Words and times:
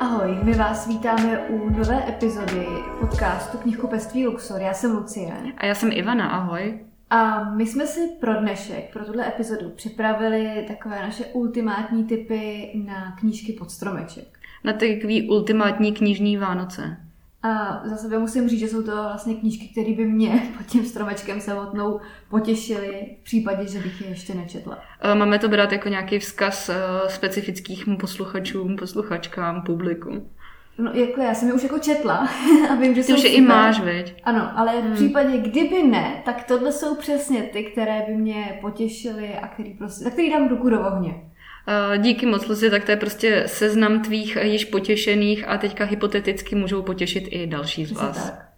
Ahoj, 0.00 0.38
my 0.42 0.54
vás 0.54 0.88
vítáme 0.88 1.38
u 1.38 1.70
nové 1.70 2.08
epizody 2.08 2.66
podcastu 3.00 3.58
Knihkupectví 3.58 4.26
Luxor. 4.26 4.60
Já 4.60 4.74
jsem 4.74 4.92
Lucie. 4.92 5.32
A 5.56 5.66
já 5.66 5.74
jsem 5.74 5.90
Ivana, 5.92 6.28
ahoj. 6.28 6.78
A 7.10 7.44
my 7.44 7.66
jsme 7.66 7.86
si 7.86 8.00
pro 8.20 8.34
dnešek, 8.34 8.92
pro 8.92 9.04
tuhle 9.04 9.28
epizodu 9.28 9.70
připravili 9.70 10.64
takové 10.68 11.02
naše 11.02 11.24
ultimátní 11.24 12.04
typy 12.04 12.70
na 12.86 13.16
knížky 13.18 13.52
pod 13.52 13.70
stromeček. 13.70 14.38
Na 14.64 14.72
takový 14.72 15.30
ultimátní 15.30 15.92
knižní 15.92 16.36
Vánoce. 16.36 17.05
A 17.46 17.80
za 17.84 17.96
sebe 17.96 18.18
musím 18.18 18.48
říct, 18.48 18.60
že 18.60 18.68
jsou 18.68 18.82
to 18.82 18.92
vlastně 18.92 19.34
knížky, 19.34 19.68
které 19.68 19.92
by 19.92 20.04
mě 20.04 20.42
pod 20.58 20.66
tím 20.66 20.84
stromečkem 20.84 21.40
samotnou 21.40 22.00
potěšily 22.30 23.16
v 23.20 23.24
případě, 23.24 23.66
že 23.66 23.78
bych 23.78 24.00
je 24.00 24.06
ještě 24.06 24.34
nečetla. 24.34 24.78
Eh, 25.00 25.14
máme 25.14 25.38
to 25.38 25.48
brát 25.48 25.72
jako 25.72 25.88
nějaký 25.88 26.18
vzkaz 26.18 26.68
eh, 26.68 26.74
specifickým 27.08 27.96
posluchačům, 27.96 28.76
posluchačkám, 28.76 29.62
publiku. 29.62 30.30
No, 30.78 30.90
jako 30.94 31.20
já 31.20 31.34
jsem 31.34 31.48
je 31.48 31.54
už 31.54 31.62
jako 31.62 31.78
četla 31.78 32.28
a 32.70 32.74
vím, 32.74 32.94
že 32.94 33.04
Ty 33.04 33.14
už 33.14 33.24
je 33.24 33.30
i 33.30 33.40
máš, 33.40 33.80
veď? 33.80 34.22
Ano, 34.24 34.50
ale 34.54 34.80
v 34.80 34.84
hmm. 34.84 34.94
případě, 34.94 35.38
kdyby 35.38 35.82
ne, 35.82 36.22
tak 36.24 36.44
tohle 36.44 36.72
jsou 36.72 36.94
přesně 36.94 37.42
ty, 37.42 37.64
které 37.64 38.02
by 38.08 38.14
mě 38.14 38.58
potěšily 38.60 39.34
a 39.34 39.48
který 39.48 39.74
prostě, 39.74 40.04
tak 40.04 40.12
který 40.12 40.30
dám 40.30 40.48
ruku 40.48 40.70
do 40.70 40.86
ohně. 40.86 41.30
Díky 41.98 42.26
moc, 42.26 42.48
Lucy, 42.48 42.70
tak 42.70 42.84
to 42.84 42.90
je 42.90 42.96
prostě 42.96 43.44
seznam 43.46 44.02
tvých 44.02 44.38
již 44.42 44.64
potěšených 44.64 45.48
a 45.48 45.58
teďka 45.58 45.84
hypoteticky 45.84 46.54
můžou 46.54 46.82
potěšit 46.82 47.24
i 47.30 47.46
další 47.46 47.84
z 47.84 47.92
vás. 47.92 48.30
Tak. 48.30 48.48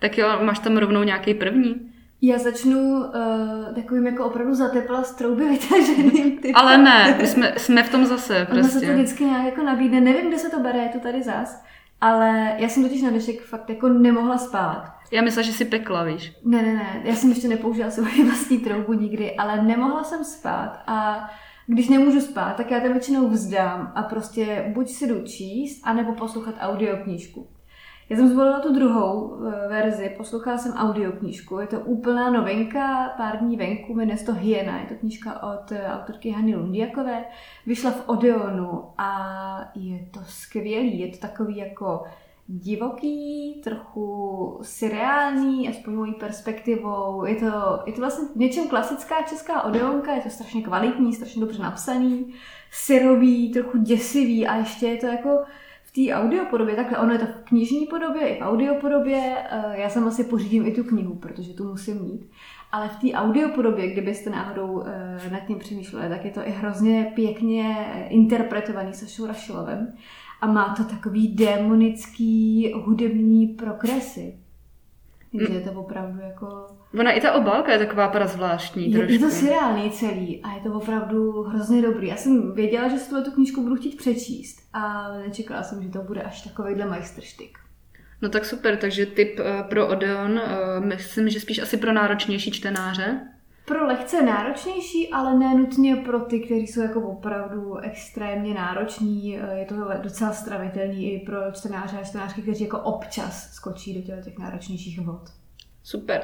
tak 0.00 0.18
jo, 0.18 0.28
máš 0.42 0.58
tam 0.58 0.76
rovnou 0.76 1.02
nějaký 1.02 1.34
první? 1.34 1.90
Já 2.22 2.38
začnu 2.38 2.80
uh, 2.80 3.74
takovým 3.74 4.06
jako 4.06 4.24
opravdu 4.24 4.54
zatepla 4.54 5.02
z 5.02 5.14
trouby 5.14 5.48
vytaženým 5.48 6.36
typem. 6.36 6.52
Ale 6.54 6.78
ne, 6.78 7.16
my 7.20 7.26
jsme, 7.26 7.54
jsme 7.56 7.82
v 7.82 7.90
tom 7.90 8.06
zase 8.06 8.44
prostě. 8.44 8.60
Ono 8.60 8.68
se 8.68 8.80
to 8.80 8.86
prostě. 8.86 8.94
vždycky 8.94 9.24
nějak 9.24 9.44
jako 9.44 9.62
nabídne, 9.62 10.00
nevím, 10.00 10.28
kde 10.28 10.38
se 10.38 10.50
to 10.50 10.60
bere, 10.60 10.78
je 10.78 10.88
to 10.88 10.98
tady 10.98 11.22
zas, 11.22 11.64
ale 12.00 12.54
já 12.58 12.68
jsem 12.68 12.82
totiž 12.82 13.02
na 13.02 13.10
dnešek 13.10 13.42
fakt 13.42 13.70
jako 13.70 13.88
nemohla 13.88 14.38
spát. 14.38 14.94
Já 15.10 15.22
myslela, 15.22 15.46
že 15.46 15.52
si 15.52 15.64
pekla, 15.64 16.04
víš. 16.04 16.32
Ne, 16.44 16.62
ne, 16.62 16.74
ne, 16.74 17.00
já 17.04 17.14
jsem 17.14 17.30
ještě 17.30 17.48
nepoužila 17.48 17.90
svoji 17.90 18.24
vlastní 18.24 18.58
troubu 18.58 18.92
nikdy, 18.92 19.36
ale 19.36 19.62
nemohla 19.62 20.04
jsem 20.04 20.24
spát 20.24 20.82
a 20.86 21.30
když 21.66 21.88
nemůžu 21.88 22.20
spát, 22.20 22.56
tak 22.56 22.70
já 22.70 22.80
to 22.80 22.92
většinou 22.92 23.28
vzdám 23.28 23.92
a 23.94 24.02
prostě 24.02 24.72
buď 24.74 24.88
si 24.88 25.08
jdu 25.08 25.22
číst, 25.22 25.80
anebo 25.84 26.12
poslouchat 26.12 26.54
audioknížku. 26.60 27.48
Já 28.08 28.16
jsem 28.16 28.28
zvolila 28.28 28.60
tu 28.60 28.74
druhou 28.74 29.34
eh, 29.34 29.68
verzi, 29.68 30.14
poslouchala 30.16 30.58
jsem 30.58 30.72
audioknížku, 30.72 31.58
je 31.58 31.66
to 31.66 31.80
úplná 31.80 32.30
novinka, 32.30 33.08
pár 33.16 33.38
dní 33.38 33.56
venku, 33.56 33.94
jmenuje 33.94 34.16
se 34.16 34.26
to 34.26 34.34
Hyena, 34.34 34.80
je 34.80 34.86
to 34.86 34.94
knížka 34.94 35.42
od 35.42 35.72
eh, 35.72 35.86
autorky 35.86 36.30
Hany 36.30 36.56
Lundiakové, 36.56 37.24
vyšla 37.66 37.90
v 37.90 38.08
Odeonu 38.08 38.84
a 38.98 39.70
je 39.74 40.06
to 40.10 40.20
skvělý, 40.24 40.98
je 40.98 41.08
to 41.08 41.18
takový 41.18 41.56
jako 41.56 42.04
divoký, 42.46 43.60
trochu 43.64 44.58
surreální, 44.62 45.68
aspoň 45.68 45.94
mojí 45.94 46.14
perspektivou. 46.14 47.24
Je 47.24 47.34
to, 47.34 47.82
je 47.86 47.92
to 47.92 48.00
vlastně 48.00 48.28
něčem 48.36 48.68
klasická 48.68 49.22
česká 49.22 49.62
odeonka, 49.62 50.14
je 50.14 50.20
to 50.20 50.30
strašně 50.30 50.62
kvalitní, 50.62 51.12
strašně 51.12 51.40
dobře 51.40 51.62
napsaný, 51.62 52.34
syrový, 52.70 53.52
trochu 53.52 53.78
děsivý 53.78 54.46
a 54.46 54.56
ještě 54.56 54.86
je 54.86 54.96
to 54.96 55.06
jako 55.06 55.38
v 55.84 55.92
té 55.92 56.14
audiopodobě, 56.14 56.76
takhle 56.76 56.98
ono 56.98 57.12
je 57.12 57.18
to 57.18 57.26
v 57.26 57.44
knižní 57.44 57.86
podobě 57.86 58.28
i 58.28 58.40
v 58.40 58.42
audiopodobě. 58.42 59.36
Eh, 59.50 59.80
já 59.80 59.88
jsem 59.88 60.08
asi 60.08 60.24
pořídím 60.24 60.66
i 60.66 60.72
tu 60.72 60.84
knihu, 60.84 61.14
protože 61.14 61.54
tu 61.54 61.68
musím 61.68 62.02
mít. 62.02 62.30
Ale 62.72 62.88
v 62.88 62.96
té 62.96 63.12
audiopodobě, 63.12 63.90
kdybyste 63.90 64.30
náhodou 64.30 64.82
eh, 64.86 65.30
nad 65.30 65.40
tím 65.40 65.58
přemýšleli, 65.58 66.08
tak 66.08 66.24
je 66.24 66.30
to 66.30 66.40
i 66.40 66.50
hrozně 66.50 67.12
pěkně 67.14 67.86
interpretovaný 68.08 68.94
Sašou 68.94 69.26
Rašilovem 69.26 69.94
a 70.44 70.46
má 70.46 70.74
to 70.76 70.84
takový 70.84 71.28
démonický 71.28 72.72
hudební 72.74 73.46
prokresy. 73.46 74.34
Takže 75.38 75.54
je 75.54 75.60
to 75.60 75.72
opravdu 75.72 76.20
jako... 76.20 76.66
Ona 77.00 77.12
i 77.12 77.20
ta 77.20 77.32
obálka 77.32 77.72
je 77.72 77.78
taková 77.78 78.26
zvláštní 78.26 78.92
je, 78.92 79.12
Je 79.12 79.18
to 79.18 79.30
seriálný 79.30 79.90
celý 79.90 80.42
a 80.42 80.54
je 80.54 80.60
to 80.60 80.72
opravdu 80.72 81.42
hrozně 81.42 81.82
dobrý. 81.82 82.08
Já 82.08 82.16
jsem 82.16 82.52
věděla, 82.52 82.88
že 82.88 82.98
si 82.98 83.14
tu 83.24 83.30
knížku 83.30 83.62
budu 83.62 83.76
chtít 83.76 83.96
přečíst 83.96 84.58
a 84.72 85.12
nečekala 85.26 85.62
jsem, 85.62 85.82
že 85.82 85.88
to 85.88 86.02
bude 86.02 86.22
až 86.22 86.42
takovýhle 86.42 86.86
majstrštyk. 86.86 87.58
No 88.22 88.28
tak 88.28 88.44
super, 88.44 88.76
takže 88.76 89.06
tip 89.06 89.40
eh, 89.40 89.62
pro 89.68 89.88
Odeon, 89.88 90.38
eh, 90.38 90.80
myslím, 90.80 91.28
že 91.28 91.40
spíš 91.40 91.58
asi 91.58 91.76
pro 91.76 91.92
náročnější 91.92 92.50
čtenáře 92.50 93.20
pro 93.64 93.86
lehce 93.86 94.22
náročnější, 94.22 95.10
ale 95.10 95.38
ne 95.38 95.54
nutně 95.54 95.96
pro 95.96 96.20
ty, 96.20 96.40
kteří 96.40 96.66
jsou 96.66 96.80
jako 96.80 97.00
opravdu 97.00 97.76
extrémně 97.76 98.54
nároční. 98.54 99.38
Eh, 99.38 99.58
je 99.58 99.64
to 99.64 99.74
docela 100.02 100.32
stravitelný 100.32 101.12
i 101.12 101.18
pro 101.26 101.36
čtenáře 101.52 101.96
a 102.00 102.04
čtenářky, 102.04 102.42
kteří 102.42 102.64
jako 102.64 102.78
občas 102.78 103.52
skočí 103.52 104.02
do 104.02 104.22
těch 104.22 104.38
náročnějších 104.38 105.00
vod. 105.00 105.22
Super. 105.82 106.22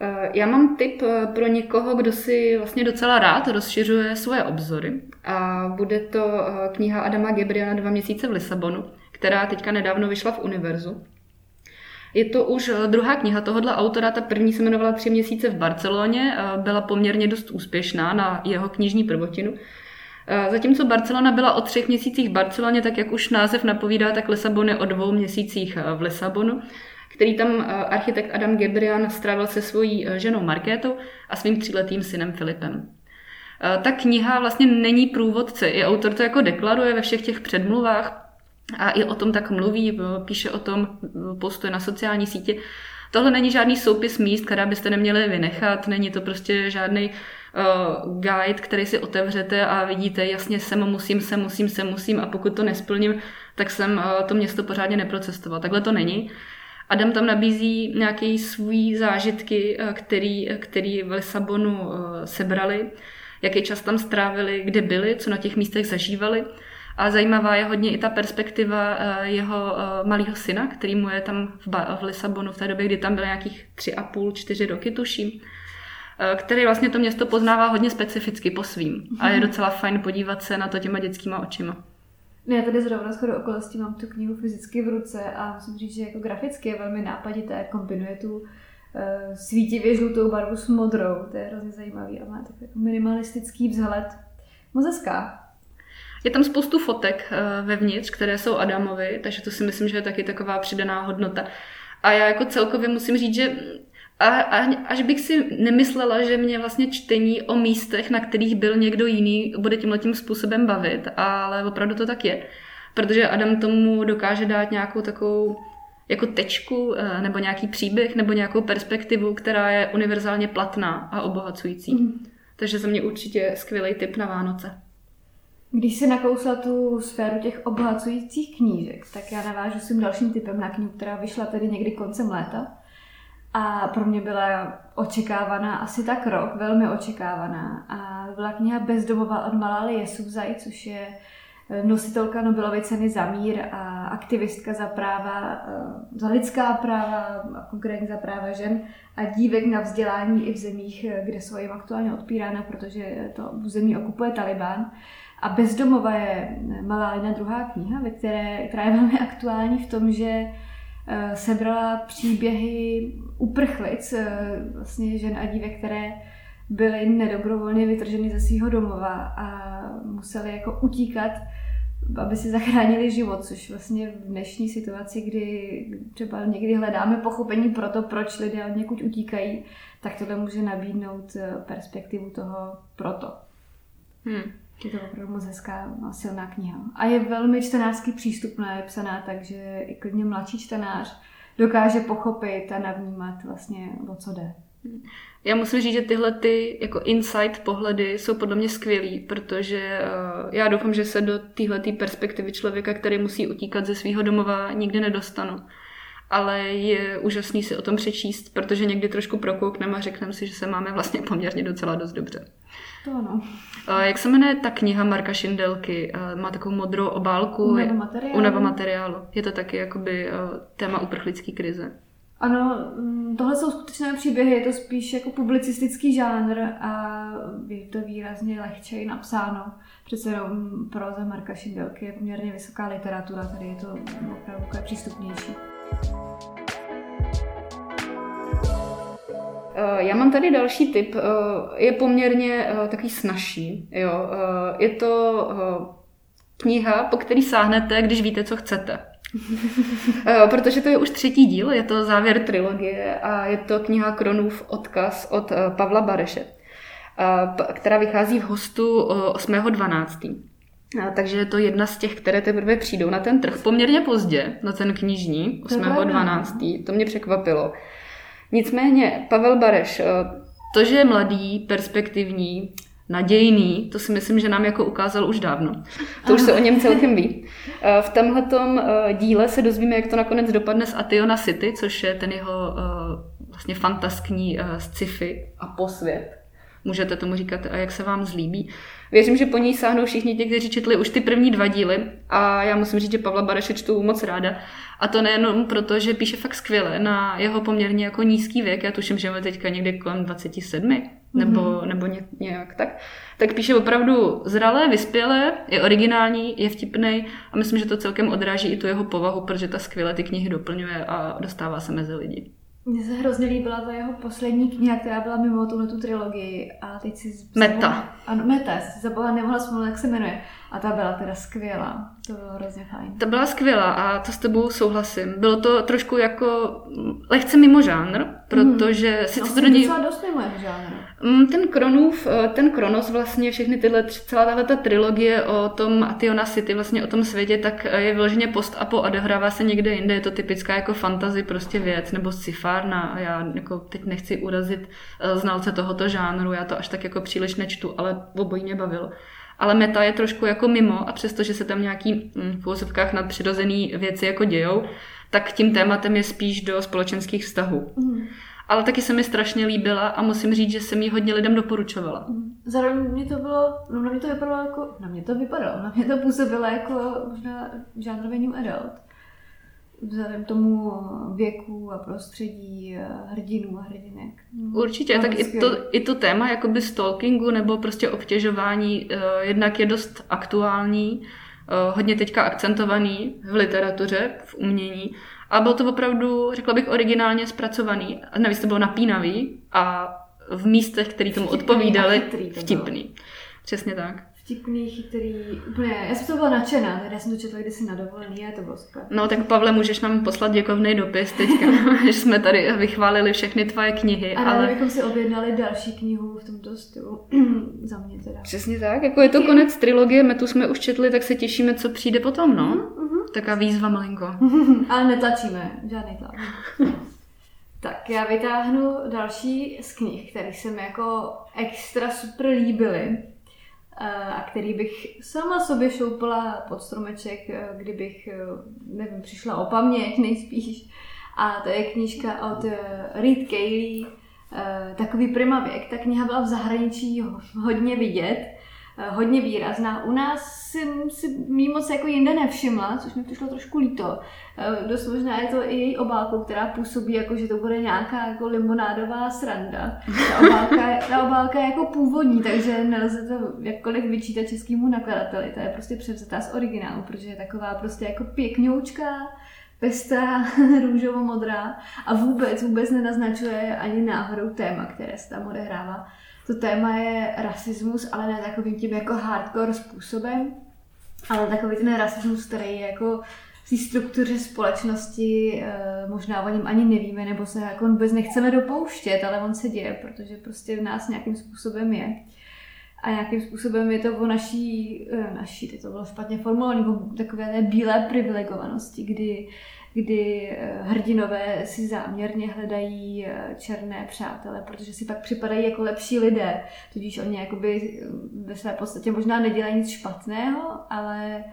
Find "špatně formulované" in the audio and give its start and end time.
486.04-486.88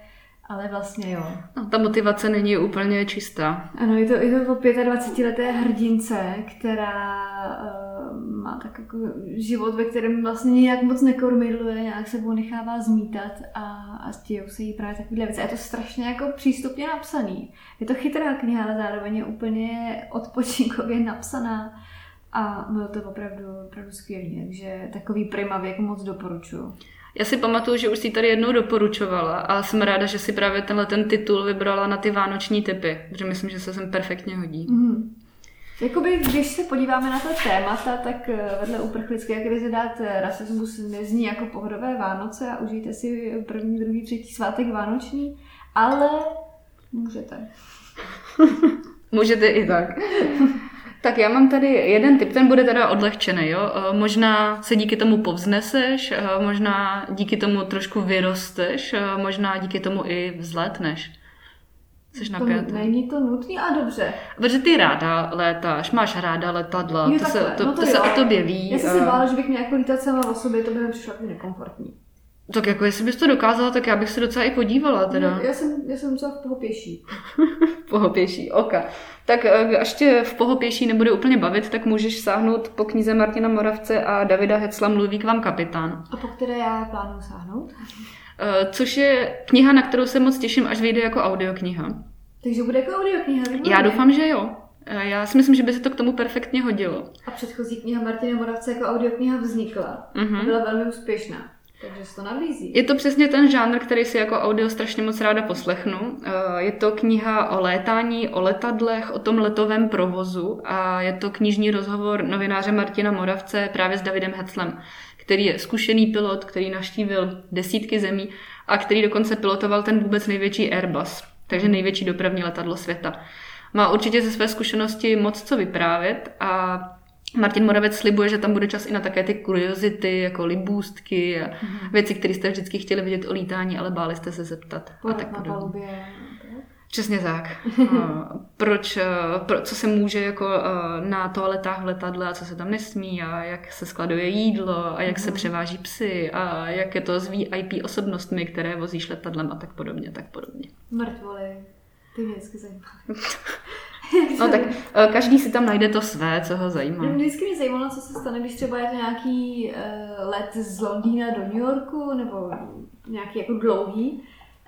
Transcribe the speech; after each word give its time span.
ale 0.49 0.67
vlastně 0.67 1.11
jo. 1.11 1.23
No, 1.57 1.65
ta 1.69 1.77
motivace 1.77 2.29
není 2.29 2.57
úplně 2.57 3.05
čistá. 3.05 3.69
Ano, 3.77 3.97
je 3.97 4.05
to, 4.05 4.13
je 4.13 4.45
to 4.45 4.51
o 4.51 4.55
25-leté 4.55 5.51
hrdince, 5.51 6.35
která 6.57 7.21
má 8.19 8.59
tak 8.63 8.79
jako 8.79 8.97
život, 9.25 9.75
ve 9.75 9.85
kterém 9.85 10.21
vlastně 10.21 10.61
nějak 10.61 10.83
moc 10.83 11.01
nekormidluje, 11.01 11.81
nějak 11.81 12.07
sebou 12.07 12.31
nechává 12.31 12.81
zmítat 12.81 13.31
a, 13.53 13.61
a 13.97 14.11
stějou 14.11 14.47
se 14.47 14.63
jí 14.63 14.73
právě 14.73 14.95
takovýhle 14.95 15.25
věci. 15.25 15.41
A 15.41 15.43
je 15.43 15.49
to 15.49 15.57
strašně 15.57 16.05
jako 16.05 16.25
přístupně 16.35 16.87
napsaný. 16.87 17.51
Je 17.79 17.87
to 17.87 17.93
chytrá 17.93 18.33
kniha, 18.33 18.63
ale 18.63 18.77
zároveň 18.77 19.15
je 19.15 19.25
úplně 19.25 20.01
odpočinkově 20.11 20.99
napsaná. 20.99 21.73
A 22.33 22.67
bylo 22.69 22.87
to 22.87 23.01
opravdu, 23.01 23.43
opravdu 23.67 23.91
skvělé, 23.91 24.45
takže 24.45 24.89
takový 24.93 25.25
prima 25.25 25.57
věk 25.57 25.79
moc 25.79 26.03
doporučuji. 26.03 26.73
Já 27.19 27.25
si 27.25 27.37
pamatuju, 27.37 27.77
že 27.77 27.89
už 27.89 27.99
si 27.99 28.11
tady 28.11 28.27
jednou 28.27 28.51
doporučovala 28.51 29.37
a 29.37 29.63
jsem 29.63 29.81
ráda, 29.81 30.05
že 30.05 30.19
si 30.19 30.33
právě 30.33 30.61
tenhle 30.61 30.85
ten 30.85 31.03
titul 31.03 31.43
vybrala 31.43 31.87
na 31.87 31.97
ty 31.97 32.11
vánoční 32.11 32.61
typy, 32.61 33.01
protože 33.09 33.25
myslím, 33.25 33.49
že 33.49 33.59
se 33.59 33.73
sem 33.73 33.91
perfektně 33.91 34.37
hodí. 34.37 34.67
Mm-hmm. 34.67 35.09
Jakoby, 35.81 36.17
když 36.17 36.47
se 36.47 36.63
podíváme 36.63 37.09
na 37.09 37.19
to 37.19 37.27
témata, 37.43 37.97
tak 37.97 38.29
eh, 38.29 38.57
vedle 38.61 38.79
uprchlické 38.79 39.43
krize 39.43 39.69
dát 39.69 40.01
eh, 40.01 40.21
rasismus 40.21 40.77
nezní 40.77 41.23
jako 41.23 41.45
pohodové 41.45 41.97
Vánoce 41.97 42.51
a 42.51 42.57
užijte 42.57 42.93
si 42.93 43.33
první, 43.47 43.79
druhý, 43.79 44.03
třetí 44.03 44.33
svátek 44.33 44.71
vánoční, 44.71 45.37
ale 45.75 46.09
můžete. 46.91 47.47
můžete 49.11 49.47
i 49.47 49.67
tak. 49.67 49.89
Tak 51.01 51.17
já 51.17 51.29
mám 51.29 51.49
tady 51.49 51.67
jeden 51.67 52.19
typ, 52.19 52.33
ten 52.33 52.47
bude 52.47 52.63
teda 52.63 52.87
odlehčený, 52.89 53.49
jo. 53.49 53.71
Eh, 53.75 53.97
možná 53.97 54.61
se 54.61 54.75
díky 54.75 54.95
tomu 54.95 55.17
povzneseš, 55.23 56.13
možná 56.39 57.05
díky 57.09 57.37
tomu 57.37 57.63
trošku 57.63 58.01
vyrosteš, 58.01 58.95
možná 59.17 59.57
díky 59.57 59.79
tomu 59.79 60.05
i 60.05 60.33
vzletneš. 60.37 61.11
Jsi 62.15 62.31
napjatý. 62.31 62.73
Není 62.73 63.09
to 63.09 63.19
nutný 63.19 63.59
a 63.59 63.73
dobře. 63.73 64.13
Protože 64.37 64.59
ty 64.59 64.77
ráda 64.77 65.29
létáš, 65.33 65.91
máš 65.91 66.21
ráda 66.21 66.51
letadla, 66.51 67.09
jo, 67.11 67.19
to, 67.19 67.25
se, 67.25 67.53
to, 67.57 67.65
no 67.65 67.73
to, 67.73 67.81
to 67.81 67.87
se 67.87 67.99
o 67.99 68.09
tobě 68.15 68.43
ví. 68.43 68.69
Já 68.69 68.79
jsem 68.79 68.99
si 68.99 69.05
bála, 69.05 69.25
že 69.25 69.35
bych 69.35 69.47
měla 69.47 69.63
jako 69.63 69.75
lítat 69.75 69.99
sama 70.01 70.29
o 70.29 70.33
sobě, 70.33 70.63
to 70.63 70.71
by 70.71 70.79
mi 70.79 70.91
přišlo 70.91 71.13
jako 71.13 71.25
nekomfortní. 71.25 71.93
Tak 72.53 72.67
jako 72.67 72.85
jestli 72.85 73.05
bys 73.05 73.15
to 73.15 73.27
dokázala, 73.27 73.71
tak 73.71 73.87
já 73.87 73.95
bych 73.95 74.09
se 74.09 74.19
docela 74.19 74.45
i 74.45 74.51
podívala 74.51 75.05
teda. 75.05 75.35
No, 75.35 75.41
já 75.41 75.53
jsem, 75.53 75.81
já 75.87 75.97
jsem 75.97 76.11
docela 76.11 76.31
v 76.31 76.43
pohopěší. 76.43 77.03
pohopěší, 77.89 78.51
oka. 78.51 78.85
Tak 79.25 79.45
eh, 79.45 79.77
až 79.77 79.93
tě 79.93 80.23
v 80.25 80.33
pohopěší 80.33 80.85
nebude 80.85 81.11
úplně 81.11 81.37
bavit, 81.37 81.69
tak 81.69 81.85
můžeš 81.85 82.19
sáhnout 82.19 82.69
po 82.69 82.85
knize 82.85 83.13
Martina 83.13 83.49
Moravce 83.49 84.03
a 84.03 84.23
Davida 84.23 84.57
Hecla 84.57 84.89
Mluví 84.89 85.19
k 85.19 85.23
vám 85.23 85.41
kapitán. 85.41 86.03
A 86.11 86.17
po 86.17 86.27
které 86.27 86.57
já 86.57 86.85
plánuju 86.91 87.21
sáhnout? 87.21 87.73
Eh, 88.39 88.67
což 88.71 88.97
je 88.97 89.37
kniha, 89.45 89.73
na 89.73 89.81
kterou 89.81 90.05
se 90.05 90.19
moc 90.19 90.37
těším, 90.37 90.67
až 90.67 90.81
vyjde 90.81 91.01
jako 91.01 91.19
audiokniha. 91.19 91.87
Takže 92.43 92.63
bude 92.63 92.79
jako 92.79 92.91
audiokniha? 92.91 93.45
Já 93.69 93.81
doufám, 93.81 94.11
že 94.11 94.27
jo. 94.27 94.49
Eh, 94.85 95.07
já 95.07 95.25
si 95.25 95.37
myslím, 95.37 95.55
že 95.55 95.63
by 95.63 95.73
se 95.73 95.79
to 95.79 95.89
k 95.89 95.95
tomu 95.95 96.13
perfektně 96.13 96.61
hodilo. 96.61 97.09
A 97.27 97.31
předchozí 97.31 97.81
kniha 97.81 98.03
Martina 98.03 98.37
Moravce 98.37 98.71
jako 98.71 98.85
audiokniha 98.85 99.37
vznikla. 99.37 100.11
Uh-huh. 100.15 100.41
A 100.41 100.43
byla 100.43 100.63
velmi 100.63 100.85
úspěšná. 100.85 101.55
Takže 101.81 102.05
se 102.05 102.15
to 102.15 102.23
nabízí. 102.23 102.71
Je 102.75 102.83
to 102.83 102.95
přesně 102.95 103.27
ten 103.27 103.51
žánr, 103.51 103.79
který 103.79 104.05
si 104.05 104.17
jako 104.17 104.35
audio 104.35 104.69
strašně 104.69 105.03
moc 105.03 105.21
ráda 105.21 105.41
poslechnu. 105.41 106.17
Eh, 106.23 106.31
je 106.57 106.71
to 106.71 106.91
kniha 106.91 107.49
o 107.49 107.61
létání, 107.61 108.29
o 108.29 108.41
letadlech, 108.41 109.11
o 109.11 109.19
tom 109.19 109.37
letovém 109.37 109.89
provozu 109.89 110.61
a 110.63 111.01
je 111.01 111.13
to 111.13 111.29
knižní 111.29 111.71
rozhovor 111.71 112.23
novináře 112.23 112.71
Martina 112.71 113.11
Moravce 113.11 113.69
právě 113.73 113.97
s 113.97 114.01
Davidem 114.01 114.33
Heclem, 114.33 114.79
který 115.25 115.45
je 115.45 115.59
zkušený 115.59 116.05
pilot, 116.05 116.45
který 116.45 116.69
naštívil 116.69 117.43
desítky 117.51 117.99
zemí 117.99 118.29
a 118.67 118.77
který 118.77 119.01
dokonce 119.01 119.35
pilotoval 119.35 119.83
ten 119.83 119.99
vůbec 119.99 120.27
největší 120.27 120.73
Airbus, 120.73 121.23
takže 121.47 121.67
největší 121.67 122.05
dopravní 122.05 122.43
letadlo 122.43 122.77
světa. 122.77 123.19
Má 123.73 123.91
určitě 123.91 124.21
ze 124.21 124.31
své 124.31 124.47
zkušenosti 124.47 125.15
moc 125.15 125.43
co 125.43 125.57
vyprávět 125.57 126.35
a 126.39 126.79
Martin 127.37 127.65
Moravec 127.65 127.97
slibuje, 127.97 128.29
že 128.29 128.37
tam 128.37 128.53
bude 128.53 128.67
čas 128.67 128.85
i 128.85 128.93
na 128.93 128.99
také 128.99 129.23
ty 129.23 129.33
kuriozity, 129.33 130.19
jako 130.19 130.45
libůstky 130.45 131.41
a 131.41 131.47
mm-hmm. 131.47 131.91
věci, 131.91 132.15
které 132.15 132.33
jste 132.33 132.49
vždycky 132.49 132.79
chtěli 132.79 133.01
vidět 133.01 133.27
o 133.27 133.33
lítání, 133.33 133.77
ale 133.77 133.91
báli 133.91 134.15
jste 134.15 134.31
se 134.31 134.43
zeptat. 134.43 134.93
a 135.09 135.13
tak 135.13 135.31
na 135.31 135.41
palubě. 135.41 136.05
Přesně 136.95 137.19
tak. 137.19 137.51
Proč, 138.57 138.97
eh, 138.97 139.05
pro, 139.45 139.61
co 139.61 139.75
se 139.75 139.87
může 139.87 140.21
jako 140.21 140.47
eh, 140.47 141.09
na 141.09 141.29
toaletách 141.29 141.81
v 141.81 141.85
letadle 141.85 142.27
a 142.27 142.33
co 142.33 142.45
se 142.45 142.55
tam 142.55 142.71
nesmí 142.71 143.21
a 143.21 143.43
jak 143.43 143.71
se 143.71 143.85
skladuje 143.85 144.27
jídlo 144.27 144.97
a 144.97 145.01
jak 145.01 145.19
se 145.19 145.27
mhm. 145.27 145.35
převáží 145.35 145.77
psy 145.77 146.31
a 146.31 146.69
jak 146.69 146.95
je 146.95 147.01
to 147.01 147.19
s 147.19 147.29
VIP 147.29 147.83
osobnostmi, 147.83 148.45
které 148.45 148.75
vozíš 148.75 149.09
letadlem 149.09 149.51
a 149.51 149.55
tak 149.55 149.73
podobně, 149.73 150.11
tak 150.11 150.31
podobně. 150.31 150.69
Mrtvoly. 150.91 151.57
Ty 152.15 152.21
mě 152.21 152.35
vždycky. 152.35 152.57
No 154.39 154.49
tak 154.49 154.61
eh, 154.93 155.07
každý 155.13 155.39
si 155.39 155.51
tam 155.51 155.65
najde 155.65 155.89
to 155.89 156.01
své, 156.01 156.41
co 156.41 156.57
ho 156.57 156.69
zajímá. 156.69 157.05
No, 157.05 157.15
vždycky 157.15 157.45
mě 157.45 157.57
zajímalo, 157.57 157.89
co 157.89 158.01
se 158.01 158.13
stane, 158.13 158.39
když 158.39 158.55
třeba 158.55 158.79
je 158.79 158.87
to 158.87 158.95
nějaký 158.95 159.71
uh, 159.71 160.29
let 160.29 160.49
z 160.53 160.81
Londýna 160.81 161.29
do 161.29 161.41
New 161.41 161.57
Yorku, 161.57 162.13
nebo 162.13 162.51
nějaký 163.07 163.39
jako 163.39 163.53
dlouhý, 163.53 164.23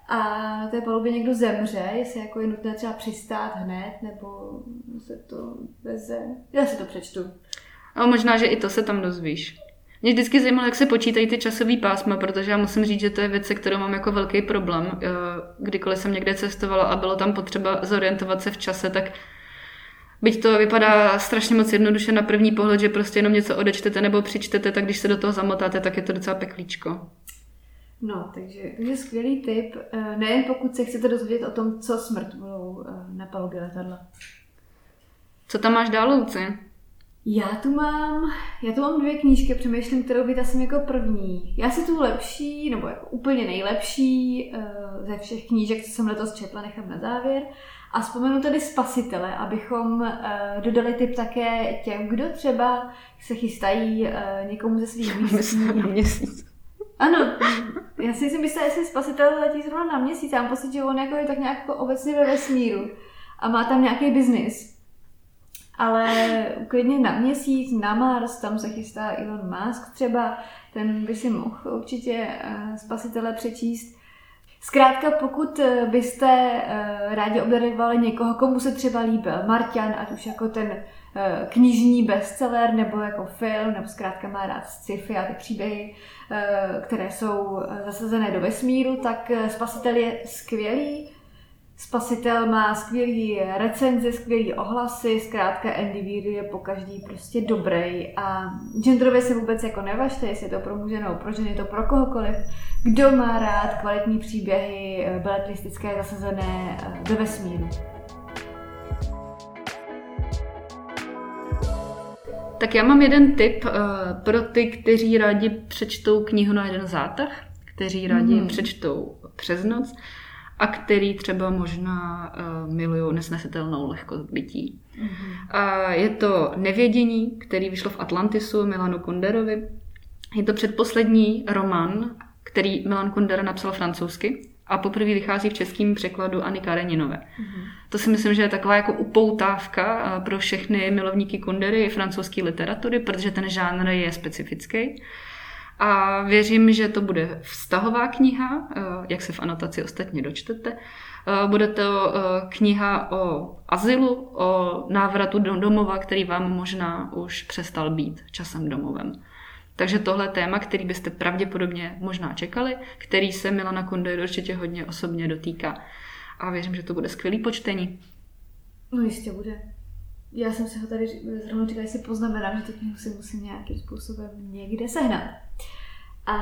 a 0.07 0.19
na 0.57 0.67
té 0.67 0.81
palubě 0.81 1.11
někdo 1.11 1.33
zemře, 1.33 1.89
jestli 1.93 2.19
jako 2.19 2.41
je 2.41 2.47
nutné 2.47 2.73
třeba 2.73 2.93
přistát 2.93 3.51
hned, 3.55 3.93
nebo 4.01 4.59
se 4.99 5.17
to 5.29 5.57
veze. 5.83 6.19
Já 6.53 6.65
si 6.65 6.77
to 6.77 6.85
přečtu. 6.85 7.19
A 7.95 8.05
možná, 8.05 8.37
že 8.37 8.45
i 8.45 8.55
to 8.55 8.69
se 8.69 8.83
tam 8.83 9.01
dozvíš. 9.01 9.59
Mě 10.01 10.13
vždycky 10.13 10.41
zajímalo, 10.41 10.67
jak 10.67 10.75
se 10.75 10.85
počítají 10.85 11.27
ty 11.27 11.37
časové 11.37 11.77
pásma, 11.77 12.17
protože 12.17 12.51
já 12.51 12.57
musím 12.57 12.85
říct, 12.85 12.99
že 12.99 13.09
to 13.09 13.21
je 13.21 13.27
věc, 13.27 13.45
se 13.45 13.55
kterou 13.55 13.77
mám 13.77 13.93
jako 13.93 14.11
velký 14.11 14.41
problém. 14.41 14.91
Eh, 14.93 15.07
kdykoliv 15.59 15.99
jsem 15.99 16.11
někde 16.11 16.35
cestovala 16.35 16.83
a 16.83 16.95
bylo 16.95 17.15
tam 17.15 17.33
potřeba 17.33 17.79
zorientovat 17.83 18.41
se 18.41 18.51
v 18.51 18.57
čase, 18.57 18.89
tak 18.89 19.11
Byť 20.21 20.41
to 20.41 20.57
vypadá 20.57 21.19
strašně 21.19 21.55
moc 21.55 21.73
jednoduše 21.73 22.11
na 22.11 22.21
první 22.21 22.51
pohled, 22.51 22.79
že 22.79 22.89
prostě 22.89 23.19
jenom 23.19 23.33
něco 23.33 23.55
odečtete 23.55 24.01
nebo 24.01 24.21
přičtete, 24.21 24.71
tak 24.71 24.83
když 24.85 24.97
se 24.97 25.07
do 25.07 25.17
toho 25.17 25.33
zamotáte, 25.33 25.79
tak 25.79 25.97
je 25.97 26.03
to 26.03 26.13
docela 26.13 26.35
peklíčko. 26.35 27.09
No, 28.01 28.31
takže, 28.33 28.59
je 28.77 28.97
skvělý 28.97 29.41
tip, 29.41 29.75
eh, 29.91 30.17
nejen 30.17 30.43
pokud 30.43 30.75
se 30.75 30.85
chcete 30.85 31.07
dozvědět 31.07 31.47
o 31.47 31.51
tom, 31.51 31.79
co 31.79 31.97
smrt 31.97 32.33
budou 32.35 32.85
eh, 32.87 32.91
na 33.13 33.25
palubě 33.25 33.61
letadla. 33.61 33.99
Co 35.47 35.59
tam 35.59 35.73
máš 35.73 35.89
dál, 35.89 36.19
Luci? 36.19 36.39
Já 37.25 37.47
tu 37.47 37.71
mám, 37.71 38.31
já 38.63 38.73
tu 38.73 38.81
mám 38.81 38.99
dvě 38.99 39.17
knížky, 39.17 39.55
přemýšlím, 39.55 40.03
kterou 40.03 40.27
vytasím 40.27 40.61
jako 40.61 40.79
první. 40.79 41.55
Já 41.57 41.69
si 41.71 41.85
tu 41.85 41.99
lepší, 41.99 42.69
nebo 42.69 42.87
jako 42.87 43.07
úplně 43.09 43.45
nejlepší 43.45 44.51
uh, 44.55 45.07
ze 45.07 45.17
všech 45.17 45.47
knížek, 45.47 45.83
co 45.85 45.91
jsem 45.91 46.07
letos 46.07 46.33
četla, 46.33 46.61
nechám 46.61 46.89
na 46.89 46.97
závěr. 46.97 47.43
A 47.93 48.01
vzpomenu 48.01 48.41
tedy 48.41 48.61
Spasitele, 48.61 49.37
abychom 49.37 50.13
dodali 50.61 50.93
tip 50.93 51.15
také 51.15 51.73
těm, 51.85 52.07
kdo 52.07 52.23
třeba 52.33 52.93
se 53.19 53.35
chystají 53.35 54.07
někomu 54.49 54.79
ze 54.79 54.87
svých 54.87 55.15
blízkých. 55.73 56.56
Ano, 56.99 57.17
já 58.01 58.13
si 58.13 58.23
myslím, 58.23 58.47
že 58.47 58.59
jestli 58.59 58.85
Spasitel 58.85 59.39
letí 59.39 59.61
zrovna 59.61 59.85
na 59.85 59.99
měsíc, 59.99 60.31
já 60.31 60.41
mám 60.41 60.49
pocit, 60.49 60.73
že 60.73 60.83
on 60.83 60.97
jako 60.97 61.15
je 61.15 61.25
tak 61.25 61.39
nějak 61.39 61.57
jako 61.57 61.73
obecně 61.73 62.15
ve 62.15 62.25
vesmíru 62.25 62.89
a 63.39 63.49
má 63.49 63.63
tam 63.63 63.81
nějaký 63.81 64.11
biznis 64.11 64.77
ale 65.77 66.09
klidně 66.67 66.99
na 66.99 67.19
měsíc, 67.19 67.71
na 67.79 67.95
Mars, 67.95 68.41
tam 68.41 68.59
se 68.59 68.69
chystá 68.69 69.11
Elon 69.17 69.41
Musk 69.57 69.93
třeba, 69.93 70.37
ten 70.73 71.05
by 71.05 71.15
si 71.15 71.29
mohl 71.29 71.57
určitě 71.71 72.27
uh, 72.27 72.75
spasitele 72.75 73.33
přečíst. 73.33 73.97
Zkrátka, 74.61 75.11
pokud 75.11 75.59
eh, 75.59 75.85
byste 75.85 76.51
uh, 76.51 77.13
rádi 77.13 77.41
obdarovali 77.41 77.97
někoho, 77.97 78.33
komu 78.33 78.59
se 78.59 78.71
třeba 78.71 78.99
líbil 78.99 79.43
Marťan, 79.47 79.95
ať 79.97 80.11
už 80.11 80.25
jako 80.25 80.47
ten 80.47 80.83
knižní 81.49 82.03
bestseller, 82.03 82.73
nebo 82.73 82.99
jako 82.99 83.25
film, 83.25 83.73
nebo 83.73 83.87
zkrátka 83.87 84.27
má 84.27 84.45
rád 84.45 84.69
sci-fi 84.69 85.17
a 85.17 85.25
ty 85.25 85.33
příběhy, 85.33 85.95
uh, 86.31 86.83
které 86.83 87.11
jsou 87.11 87.61
zasazené 87.85 88.31
do 88.31 88.39
vesmíru, 88.39 88.95
tak 88.95 89.31
Spasitel 89.47 89.95
je 89.95 90.19
skvělý 90.25 91.09
Spasitel 91.79 92.45
má 92.45 92.75
skvělý 92.75 93.39
recenze, 93.57 94.11
skvělý 94.11 94.53
ohlasy, 94.53 95.19
zkrátka 95.19 95.71
Andy 95.71 96.01
Weir 96.01 96.27
je 96.27 96.43
po 96.43 96.57
každý 96.57 96.99
prostě 96.99 97.41
dobrý 97.41 98.17
a 98.17 98.49
genderově 98.83 99.21
se 99.21 99.33
vůbec 99.33 99.63
jako 99.63 99.81
nevažte, 99.81 100.27
jestli 100.27 100.45
je 100.45 100.49
to 100.49 100.59
pro 100.59 100.75
muže 100.75 100.99
nebo 100.99 101.15
pro 101.15 101.31
ženy, 101.31 101.55
to 101.55 101.65
pro 101.65 101.87
kohokoliv. 101.87 102.35
Kdo 102.83 103.11
má 103.11 103.39
rád 103.39 103.81
kvalitní 103.81 104.19
příběhy, 104.19 105.05
eh, 105.05 105.19
beletristické, 105.19 105.95
zasazené 105.97 106.77
eh, 106.81 107.03
do 107.09 107.15
vesmíru. 107.15 107.69
Tak 112.57 112.75
já 112.75 112.83
mám 112.83 113.01
jeden 113.01 113.35
tip 113.35 113.65
uh, 113.65 113.71
pro 114.23 114.41
ty, 114.41 114.67
kteří 114.67 115.17
rádi 115.17 115.49
přečtou 115.49 116.23
knihu 116.23 116.53
na 116.53 116.65
jeden 116.65 116.87
zátah, 116.87 117.31
kteří 117.65 118.07
rádi 118.07 118.33
mm. 118.33 118.47
přečtou 118.47 119.17
přes 119.35 119.63
noc 119.63 119.95
a 120.59 120.67
který 120.67 121.13
třeba 121.13 121.49
možná 121.49 122.33
uh, 122.65 122.73
milují 122.73 123.15
nesnesitelnou 123.15 123.89
lehkost 123.89 124.31
bytí. 124.31 124.79
Mm-hmm. 125.01 125.57
A 125.57 125.93
je 125.93 126.09
to 126.09 126.51
Nevědění, 126.55 127.39
který 127.39 127.69
vyšlo 127.69 127.89
v 127.89 127.99
Atlantisu 127.99 128.65
Milanu 128.65 128.99
Kunderovi. 128.99 129.69
Je 130.35 130.43
to 130.43 130.53
předposlední 130.53 131.45
román, 131.47 132.15
který 132.43 132.87
Milan 132.87 133.11
Kundera 133.11 133.43
napsal 133.43 133.71
francouzsky 133.71 134.49
a 134.69 134.77
poprvé 134.77 135.05
vychází 135.05 135.49
v 135.49 135.53
českém 135.53 135.95
překladu 135.95 136.43
Anny 136.43 136.59
Kareninové. 136.59 137.15
Mm-hmm. 137.15 137.63
To 137.89 137.97
si 137.97 138.09
myslím, 138.09 138.33
že 138.33 138.41
je 138.41 138.49
taková 138.49 138.75
jako 138.75 138.93
upoutávka 138.93 140.13
eh, 140.17 140.21
pro 140.21 140.39
všechny 140.39 140.91
milovníky 140.91 141.39
Kundery 141.39 141.83
i 141.83 141.89
francouzské 141.89 142.43
literatury, 142.43 142.99
protože 142.99 143.31
ten 143.31 143.49
žánr 143.49 143.87
je 143.89 144.11
specifický. 144.11 145.01
A 145.79 146.21
věřím, 146.21 146.73
že 146.73 146.87
to 146.87 147.01
bude 147.01 147.39
vztahová 147.41 148.07
kniha, 148.07 148.67
eh, 148.75 148.81
jak 149.09 149.21
se 149.21 149.33
v 149.33 149.39
anotaci 149.39 149.83
ostatně 149.83 150.21
dočtete. 150.21 150.73
Eh, 150.73 151.47
bude 151.47 151.67
to 151.67 152.13
kniha 152.49 153.11
o 153.11 153.55
azylu, 153.69 154.29
o 154.33 154.83
návratu 154.89 155.39
do 155.39 155.55
domova, 155.55 155.97
který 155.97 156.23
vám 156.23 156.51
možná 156.51 157.13
už 157.13 157.43
přestal 157.43 157.89
být 157.89 158.23
časem 158.31 158.69
domovem. 158.69 159.13
Takže 159.77 159.99
tohle 159.99 160.27
téma, 160.27 160.59
který 160.59 160.85
byste 160.85 161.09
pravděpodobně 161.09 161.97
možná 161.99 162.33
čekali, 162.33 162.75
který 162.97 163.31
se 163.31 163.51
Milana 163.51 163.83
Kundera 163.83 164.23
určitě 164.23 164.55
hodně 164.55 164.85
osobně 164.85 165.27
dotýká. 165.27 165.81
A 166.39 166.51
věřím, 166.51 166.75
že 166.75 166.83
to 166.83 166.93
bude 166.93 167.09
skvělý 167.09 167.39
počtení. 167.39 167.99
No 168.91 169.01
jistě 169.01 169.31
bude. 169.31 169.61
Já 170.31 170.53
jsem 170.53 170.67
si 170.67 170.79
ho 170.79 170.87
tady 170.87 171.07
zrovna 171.45 171.67
říkala, 171.67 171.85
že 171.85 171.91
si 171.91 171.99
poznamenám, 171.99 172.57
že 172.57 172.63
tu 172.63 172.79
knihu 172.79 172.97
si 172.97 173.09
musím 173.09 173.43
nějakým 173.43 173.79
způsobem 173.79 174.29
někde 174.35 174.87
sehnat. 174.87 175.29
A 176.25 176.37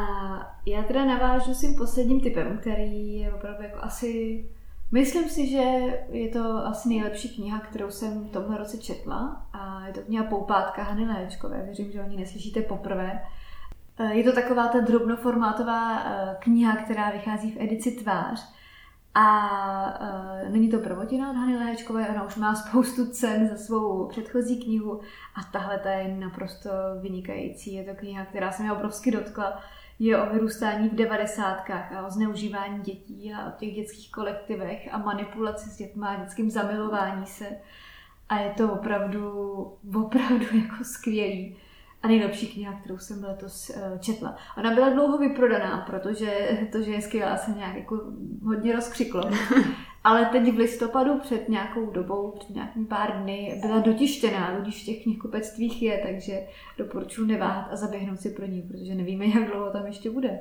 já 0.66 0.84
teda 0.84 1.06
navážu 1.06 1.54
s 1.54 1.62
tím 1.62 1.76
posledním 1.76 2.22
typem, 2.22 2.58
který 2.58 3.14
je 3.14 3.34
opravdu 3.34 3.64
jako 3.64 3.78
asi... 3.82 4.46
Myslím 4.96 5.30
si, 5.30 5.48
že 5.48 5.64
je 6.10 6.30
to 6.30 6.58
asi 6.58 6.90
nejlepší 6.90 7.36
kniha, 7.36 7.60
kterou 7.60 7.92
jsem 7.92 8.28
v 8.28 8.32
tomhle 8.32 8.58
roce 8.58 8.78
četla. 8.78 9.48
A 9.54 9.88
je 9.88 9.94
to 9.94 10.02
kniha 10.02 10.24
Poupátka 10.24 10.84
Hany 10.84 11.06
Léčkové. 11.06 11.62
Věřím, 11.66 11.92
že 11.92 12.02
o 12.02 12.08
ní 12.08 12.18
neslyšíte 12.18 12.62
poprvé. 12.62 13.22
Je 14.12 14.24
to 14.24 14.34
taková 14.34 14.68
ta 14.68 14.80
drobnoformátová 14.80 16.00
eh, 16.00 16.38
kniha, 16.40 16.76
která 16.76 17.12
vychází 17.12 17.52
v 17.52 17.60
edici 17.60 17.92
Tvář. 17.92 18.56
A 19.18 19.30
uh, 20.02 20.52
není 20.52 20.70
to 20.70 20.80
prvotina 20.80 21.30
od 21.30 21.36
Hany 21.36 21.58
Léčkové, 21.58 22.10
ona 22.10 22.24
už 22.24 22.36
má 22.36 22.56
spoustu 22.56 23.06
cen 23.06 23.48
za 23.48 23.58
svou 23.58 24.08
předchozí 24.08 24.64
knihu 24.64 25.02
a 25.36 25.44
tahle 25.52 25.80
ta 25.80 25.90
je 25.90 26.16
naprosto 26.16 26.70
vynikající. 27.02 27.74
Je 27.74 27.84
to 27.84 27.96
kniha, 27.96 28.26
která 28.26 28.52
se 28.52 28.64
mi 28.64 28.72
obrovsky 28.72 29.12
dotkla. 29.12 29.62
Je 30.00 30.18
o 30.18 30.34
vyrůstání 30.34 30.90
v 30.90 30.96
devadesátkách 30.96 31.92
a 31.94 32.08
o 32.08 32.10
zneužívání 32.10 32.80
dětí 32.80 33.34
a 33.34 33.48
o 33.48 33.52
těch 33.58 33.74
dětských 33.74 34.12
kolektivech 34.12 34.94
a 34.94 34.98
manipulaci 34.98 35.70
s 35.70 35.78
dětmi 35.78 36.06
a 36.08 36.16
dětským 36.16 36.52
zamilování 36.52 37.26
se. 37.26 37.46
A 38.30 38.40
je 38.40 38.54
to 38.58 38.74
opravdu, 38.74 39.32
opravdu 39.96 40.46
jako 40.58 40.84
skvělý 40.84 41.58
a 42.04 42.08
nejlepší 42.08 42.48
kniha, 42.48 42.74
kterou 42.74 42.98
jsem 42.98 43.24
letos 43.24 43.70
eh, 43.70 44.00
četla. 44.00 44.36
Ona 44.58 44.74
byla 44.74 44.90
dlouho 44.90 45.18
vyprodaná, 45.18 45.78
protože 45.78 46.50
to, 46.72 46.82
že 46.82 46.92
je 46.92 47.02
skvělá, 47.02 47.38
se 47.38 47.52
nějak 47.52 47.76
jako 47.76 48.02
hodně 48.44 48.76
rozkřiklo. 48.76 49.22
Ale 50.06 50.26
teď 50.26 50.54
v 50.54 50.58
listopadu 50.58 51.20
před 51.20 51.50
nějakou 51.50 51.92
dobou, 51.92 52.32
před 52.32 52.56
nějakým 52.56 52.86
pár 52.86 53.12
dny, 53.12 53.60
byla 53.62 53.80
dotištěná, 53.80 54.60
když 54.60 54.82
v 54.82 54.86
těch 54.86 55.04
knihkupectvích 55.04 55.82
je, 55.82 56.02
takže 56.08 56.40
doporučuji 56.78 57.26
neváhat 57.26 57.68
a 57.72 57.76
zaběhnout 57.76 58.20
si 58.20 58.30
pro 58.30 58.46
ní, 58.46 58.62
protože 58.62 58.96
nevíme, 58.96 59.26
jak 59.36 59.52
dlouho 59.52 59.70
tam 59.70 59.86
ještě 59.86 60.10
bude. 60.10 60.40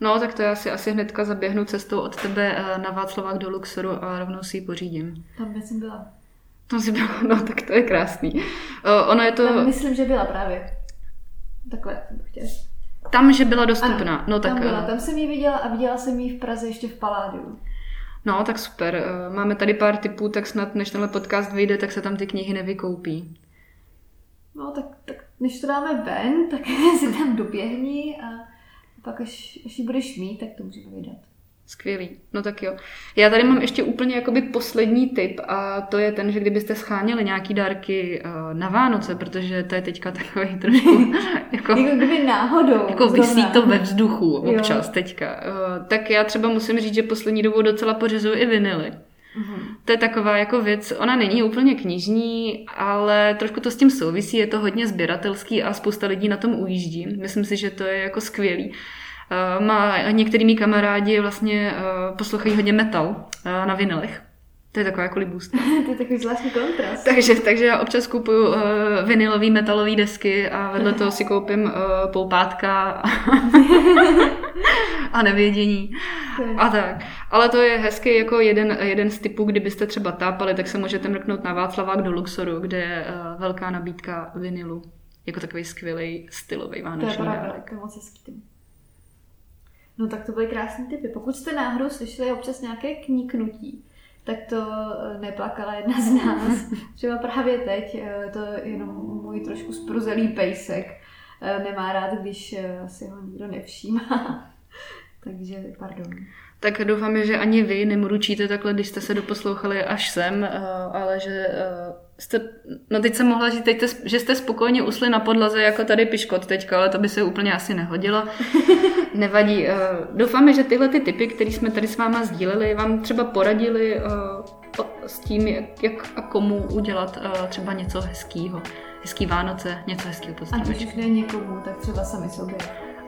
No, 0.00 0.18
tak 0.20 0.34
to 0.34 0.42
já 0.42 0.54
si 0.54 0.70
asi 0.70 0.92
hnedka 0.92 1.24
zaběhnu 1.24 1.64
cestou 1.64 2.00
od 2.00 2.22
tebe 2.22 2.54
eh, 2.56 2.78
na 2.78 2.90
Václavák 2.90 3.38
do 3.38 3.50
Luxoru 3.50 4.04
a 4.04 4.18
rovnou 4.18 4.42
si 4.42 4.56
ji 4.56 4.60
pořídím. 4.60 5.24
Tam 5.38 5.62
jsem 5.62 5.80
byla. 5.80 6.06
Tam 6.66 6.80
si 6.80 6.92
byla, 6.92 7.22
no 7.28 7.42
tak 7.42 7.62
to 7.62 7.72
je 7.72 7.82
krásný. 7.82 8.32
Uh, 8.34 8.40
ono 9.10 9.22
je 9.22 9.32
to... 9.32 9.48
Tam 9.48 9.66
myslím, 9.66 9.94
že 9.94 10.04
byla 10.04 10.24
právě. 10.24 10.70
Takhle 11.70 12.02
jsem 12.08 12.18
to 12.18 12.24
chtěla. 12.24 12.46
Tam, 13.10 13.32
že 13.32 13.44
byla 13.44 13.64
dostupná. 13.64 14.16
Ano, 14.16 14.24
no, 14.28 14.40
tak, 14.40 14.52
tam 14.52 14.60
byla. 14.60 14.82
Tam 14.82 15.00
jsem 15.00 15.18
ji 15.18 15.26
viděla 15.26 15.56
a 15.56 15.68
viděla 15.68 15.96
jsem 15.96 16.20
ji 16.20 16.36
v 16.36 16.40
Praze 16.40 16.66
ještě 16.66 16.88
v 16.88 16.98
Paládiu. 16.98 17.58
No, 18.24 18.44
tak 18.44 18.58
super. 18.58 18.94
Eh, 18.94 19.34
máme 19.34 19.54
tady 19.56 19.74
pár 19.74 19.96
typů, 19.96 20.28
tak 20.28 20.46
snad 20.46 20.74
než 20.74 20.90
tenhle 20.90 21.08
podcast 21.08 21.52
vyjde, 21.52 21.78
tak 21.78 21.92
se 21.92 22.02
tam 22.02 22.16
ty 22.16 22.26
knihy 22.26 22.54
nevykoupí. 22.54 23.38
No, 24.54 24.72
tak, 24.72 24.84
tak 25.04 25.16
než 25.40 25.60
to 25.60 25.66
dáme 25.66 26.04
ven, 26.04 26.48
tak 26.50 26.60
si 26.98 27.12
tam 27.12 27.36
doběhni 27.36 28.16
a 28.22 28.28
pak 29.02 29.20
až, 29.20 29.58
až 29.66 29.78
ji 29.78 29.84
budeš 29.84 30.18
mít, 30.18 30.38
tak 30.38 30.48
to 30.56 30.64
můžeme 30.64 30.90
vydat. 30.90 31.18
Skvělý, 31.66 32.10
no 32.32 32.42
tak 32.42 32.62
jo. 32.62 32.76
Já 33.16 33.30
tady 33.30 33.44
mám 33.44 33.62
ještě 33.62 33.82
úplně 33.82 34.14
jakoby 34.14 34.42
poslední 34.42 35.08
tip 35.08 35.40
a 35.48 35.80
to 35.80 35.98
je 35.98 36.12
ten, 36.12 36.32
že 36.32 36.40
kdybyste 36.40 36.74
scháněli 36.74 37.24
nějaký 37.24 37.54
dárky 37.54 38.22
uh, 38.24 38.58
na 38.58 38.68
Vánoce, 38.68 39.14
protože 39.14 39.62
to 39.62 39.74
je 39.74 39.82
teďka 39.82 40.10
takový 40.10 40.58
trošku 40.60 41.12
jako, 41.52 41.72
jako 41.72 41.96
kdyby 41.96 42.24
náhodou. 42.24 42.88
Jako 42.88 43.08
vysí 43.08 43.44
to 43.44 43.66
ve 43.66 43.78
vzduchu 43.78 44.36
občas 44.36 44.86
jo. 44.86 44.92
teďka. 44.92 45.26
Uh, 45.34 45.86
tak 45.86 46.10
já 46.10 46.24
třeba 46.24 46.48
musím 46.48 46.80
říct, 46.80 46.94
že 46.94 47.02
poslední 47.02 47.42
dobou 47.42 47.62
docela 47.62 47.94
pořizuju 47.94 48.34
i 48.34 48.46
vinily. 48.46 48.92
Mm-hmm. 49.38 49.76
To 49.84 49.92
je 49.92 49.98
taková 49.98 50.36
jako 50.38 50.60
věc, 50.60 50.92
ona 50.98 51.16
není 51.16 51.42
úplně 51.42 51.74
knižní, 51.74 52.66
ale 52.76 53.36
trošku 53.38 53.60
to 53.60 53.70
s 53.70 53.76
tím 53.76 53.90
souvisí, 53.90 54.36
je 54.36 54.46
to 54.46 54.60
hodně 54.60 54.86
sběratelský 54.86 55.62
a 55.62 55.72
spousta 55.72 56.06
lidí 56.06 56.28
na 56.28 56.36
tom 56.36 56.54
ujíždí. 56.54 57.06
Myslím 57.20 57.44
si, 57.44 57.56
že 57.56 57.70
to 57.70 57.84
je 57.84 57.98
jako 57.98 58.20
skvělý. 58.20 58.72
Uh, 59.58 59.64
má, 59.66 60.10
některý 60.10 60.44
mý 60.44 60.56
kamarádi 60.56 61.20
vlastně 61.20 61.74
uh, 61.74 62.16
poslouchají 62.16 62.54
hodně 62.54 62.72
metal 62.72 63.06
uh, 63.06 63.66
na 63.66 63.74
vinilech. 63.74 64.22
To 64.74 64.80
je 64.80 64.84
taková 64.84 65.02
jako 65.02 65.18
libůst. 65.18 65.52
to 65.84 65.90
je 65.90 65.96
takový 65.96 66.18
zvláštní 66.18 66.50
kontrast. 66.50 67.04
takže, 67.04 67.34
takže 67.34 67.64
já 67.64 67.78
občas 67.78 68.06
kupuju 68.06 68.48
uh, 68.48 68.54
vinilové 69.04 69.50
metalové 69.50 69.96
desky 69.96 70.50
a 70.50 70.72
vedle 70.72 70.92
toho 70.92 71.10
si 71.10 71.24
koupím 71.24 71.64
uh, 71.64 71.70
poupátka 72.12 72.90
a, 75.12 75.22
nevědění. 75.22 75.90
A 76.58 76.68
tak. 76.68 77.04
Ale 77.30 77.48
to 77.48 77.56
je 77.56 77.78
hezký 77.78 78.18
jako 78.18 78.40
jeden, 78.40 78.78
jeden 78.80 79.10
z 79.10 79.18
typů, 79.18 79.44
kdybyste 79.44 79.86
třeba 79.86 80.12
tápali, 80.12 80.54
tak 80.54 80.66
se 80.66 80.78
můžete 80.78 81.08
mrknout 81.08 81.44
na 81.44 81.52
Václavák 81.52 82.02
do 82.02 82.12
Luxoru, 82.12 82.60
kde 82.60 82.78
je 82.78 83.06
uh, 83.08 83.40
velká 83.40 83.70
nabídka 83.70 84.32
vinilu. 84.34 84.82
Jako 85.26 85.40
takový 85.40 85.64
skvělý 85.64 86.28
stylový 86.30 86.82
vánoční 86.82 87.16
To 87.16 87.22
je 87.22 87.30
pravda, 87.30 87.54
to 87.68 87.74
je 87.74 87.80
moc 87.80 87.96
hezký. 87.96 88.42
No 89.98 90.08
tak 90.08 90.26
to 90.26 90.32
byly 90.32 90.46
krásné 90.46 90.86
typy. 90.86 91.08
Pokud 91.08 91.36
jste 91.36 91.52
náhodou 91.52 91.90
slyšeli 91.90 92.32
občas 92.32 92.60
nějaké 92.60 92.94
kníknutí, 92.94 93.84
tak 94.24 94.36
to 94.48 94.66
eh, 94.72 95.18
neplakala 95.18 95.74
jedna 95.74 96.00
z 96.00 96.12
nás. 96.12 96.72
Třeba 96.94 97.18
právě 97.18 97.58
teď, 97.58 97.94
eh, 97.94 98.30
to 98.32 98.38
je 98.38 98.60
jenom 98.64 98.88
můj 99.22 99.40
trošku 99.40 99.72
spruzelý 99.72 100.28
pejsek. 100.28 101.00
Eh, 101.42 101.58
nemá 101.64 101.92
rád, 101.92 102.14
když 102.14 102.56
si 102.86 103.06
ho 103.06 103.22
nikdo 103.22 103.46
nevšímá. 103.46 104.02
Takže 105.24 105.64
pardon. 105.78 106.06
Tak 106.60 106.84
doufám, 106.84 107.24
že 107.24 107.38
ani 107.38 107.62
vy 107.62 107.84
nemručíte 107.84 108.48
takhle, 108.48 108.74
když 108.74 108.88
jste 108.88 109.00
se 109.00 109.14
doposlouchali 109.14 109.84
až 109.84 110.10
sem, 110.10 110.48
ale 110.92 111.20
že 111.20 111.48
jste, 112.18 112.40
no 112.90 113.00
teď 113.00 113.14
jsem 113.14 113.26
mohla 113.26 113.50
říct, 113.50 113.64
teď 113.64 113.80
te, 113.80 113.86
že 114.04 114.20
jste 114.20 114.34
spokojně 114.34 114.82
usli 114.82 115.10
na 115.10 115.20
podlaze 115.20 115.62
jako 115.62 115.84
tady 115.84 116.06
piškot 116.06 116.46
teďka, 116.46 116.76
ale 116.78 116.88
to 116.88 116.98
by 116.98 117.08
se 117.08 117.22
úplně 117.22 117.52
asi 117.52 117.74
nehodilo. 117.74 118.24
Nevadí. 119.14 119.66
Uh, 119.66 120.16
doufáme, 120.16 120.52
že 120.52 120.64
tyhle 120.64 120.88
ty 120.88 121.00
typy, 121.00 121.26
které 121.26 121.50
jsme 121.50 121.70
tady 121.70 121.86
s 121.86 121.96
váma 121.96 122.24
sdíleli, 122.24 122.74
vám 122.74 123.00
třeba 123.00 123.24
poradili 123.24 124.00
uh, 124.00 124.84
s 125.06 125.18
tím, 125.18 125.48
jak, 125.48 125.82
jak 125.82 126.12
a 126.16 126.22
komu 126.22 126.66
udělat 126.72 127.16
uh, 127.16 127.46
třeba 127.46 127.72
něco 127.72 128.00
hezkého. 128.00 128.62
Hezký 129.02 129.26
Vánoce, 129.26 129.78
něco 129.86 130.08
hezkého 130.08 130.36
A 130.52 130.56
když 130.58 130.94
ne 130.94 131.08
někomu, 131.08 131.60
tak 131.64 131.76
třeba 131.76 132.04
sami 132.04 132.28
sobě. 132.28 132.56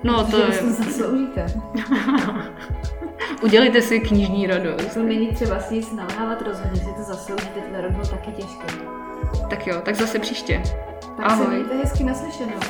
No 0.05 0.25
to 0.25 0.37
je... 0.39 0.59
to 0.59 0.71
zasloužíte. 0.71 1.47
Udělejte 3.43 3.83
si 3.83 4.01
knižní 4.01 4.47
radost. 4.47 4.95
To 4.95 5.03
není 5.03 5.29
třeba 5.29 5.61
si 5.61 5.75
nic 5.75 5.93
nalávat, 5.93 6.43
rozhodně 6.43 6.81
si 6.81 6.87
to 6.97 7.03
zasloužíte, 7.03 7.61
ten 7.61 7.83
rok 7.83 7.93
byl 7.93 8.07
taky 8.07 8.31
těžký. 8.31 8.79
Tak 9.51 9.67
jo, 9.67 9.81
tak 9.85 9.95
zase 9.95 10.19
příště. 10.19 10.63
Tak 11.17 11.27
Ahoj. 11.27 11.47
se 11.47 11.53
mějte 11.53 11.77
hezky 11.77 12.05
naslyšenou. 12.05 12.61